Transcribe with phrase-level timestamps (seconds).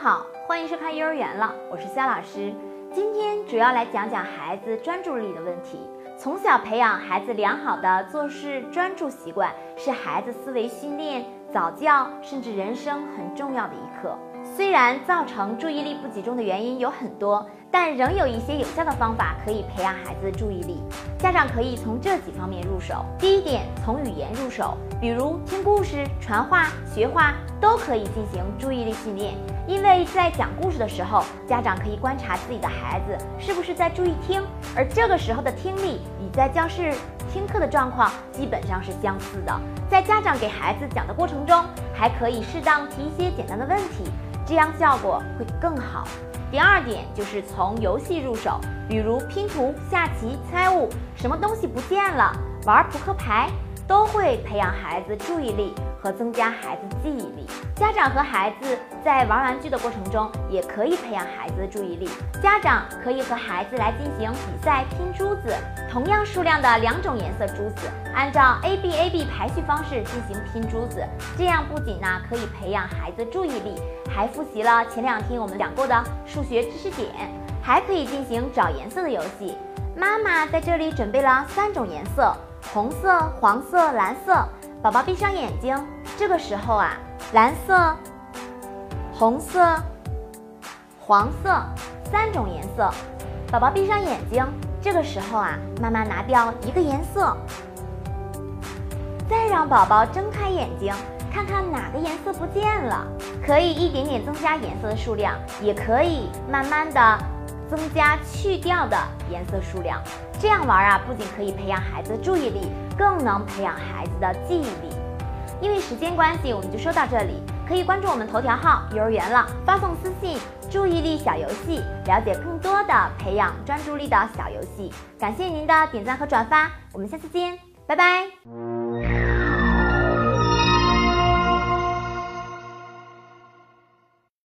[0.00, 2.52] 好，欢迎收看幼儿园了，我是肖老师。
[2.92, 5.78] 今天主要来讲讲孩子专注力的问题。
[6.18, 14.18] 从小培养孩子良好的做事专注习惯，是孩子思维训练、早教甚至人生很重要的一课。
[14.44, 20.82] 虽然造成注意力不集中的原因有很多，但仍有一些有效的方法可以培养孩子的注意力。
[21.18, 23.04] 家长可以从这几方面入手。
[23.18, 29.34] 第一点，从语言入手，比如听故事、传话、学话，都可以进行注意力训练。
[29.66, 34.42] 因为在讲故事的时候，家长可以观察自己的孩子是不是在注意听，
[34.76, 36.92] 而这个时候的听力与在教室
[37.32, 39.60] 听课的状况基本上是相似的。
[39.88, 44.04] 在家长给孩子讲的过程中，还可以适当提一些简单的问题。
[44.46, 46.06] 这样效果会更好。
[46.50, 52.32] 第二点就是从游戏入手，比如拼图、下棋、猜物，什么东西不见了，
[52.64, 53.50] 玩扑克牌。
[53.86, 57.46] 都会培养孩子注意力和增加孩子记忆力。
[57.76, 62.08] 家长和孩子在玩玩具的过程中，也可以培养孩子的注意力。
[62.42, 65.52] 家长可以和孩子来进行比赛拼珠子，
[65.90, 71.04] 同样数量的两种颜色珠子，按照 A B A B 排序方式进行拼珠子。
[71.36, 73.74] 这样不仅呢可以培养孩子注意力，
[74.08, 77.10] 还复习了前两天我们讲过的数学知识点，
[77.60, 79.58] 还可以进行找颜色的游戏。
[79.96, 82.34] 妈妈在这里准备了三种颜色。
[82.74, 84.44] 红色、黄色、蓝色，
[84.82, 85.80] 宝宝闭上眼睛。
[86.16, 86.96] 这个时候啊，
[87.32, 87.96] 蓝色、
[89.12, 89.60] 红色、
[90.98, 91.54] 黄色
[92.10, 92.92] 三种颜色，
[93.52, 94.44] 宝宝闭上眼睛。
[94.82, 97.36] 这个时候啊，妈妈拿掉一个颜色，
[99.30, 100.92] 再让宝宝睁开眼睛，
[101.32, 103.06] 看看哪个颜色不见了。
[103.46, 107.18] 可以一点点增加颜色的数量，也可以慢慢的。
[107.68, 108.96] 增加去掉的
[109.30, 110.00] 颜色数量，
[110.38, 114.94] 这样玩啊，不仅可以培养孩子的注意力，更能培养孩子的记忆力。
[115.60, 117.42] 因为时间关系，我们就说到这里。
[117.66, 120.38] 可以关注我们头条号“幼儿园了”，发送私信
[120.70, 124.92] “注意力小游戏”，了解更多的培养专注力的小游戏。
[125.18, 128.83] 感谢您的点赞和转发，我们下次见，拜拜。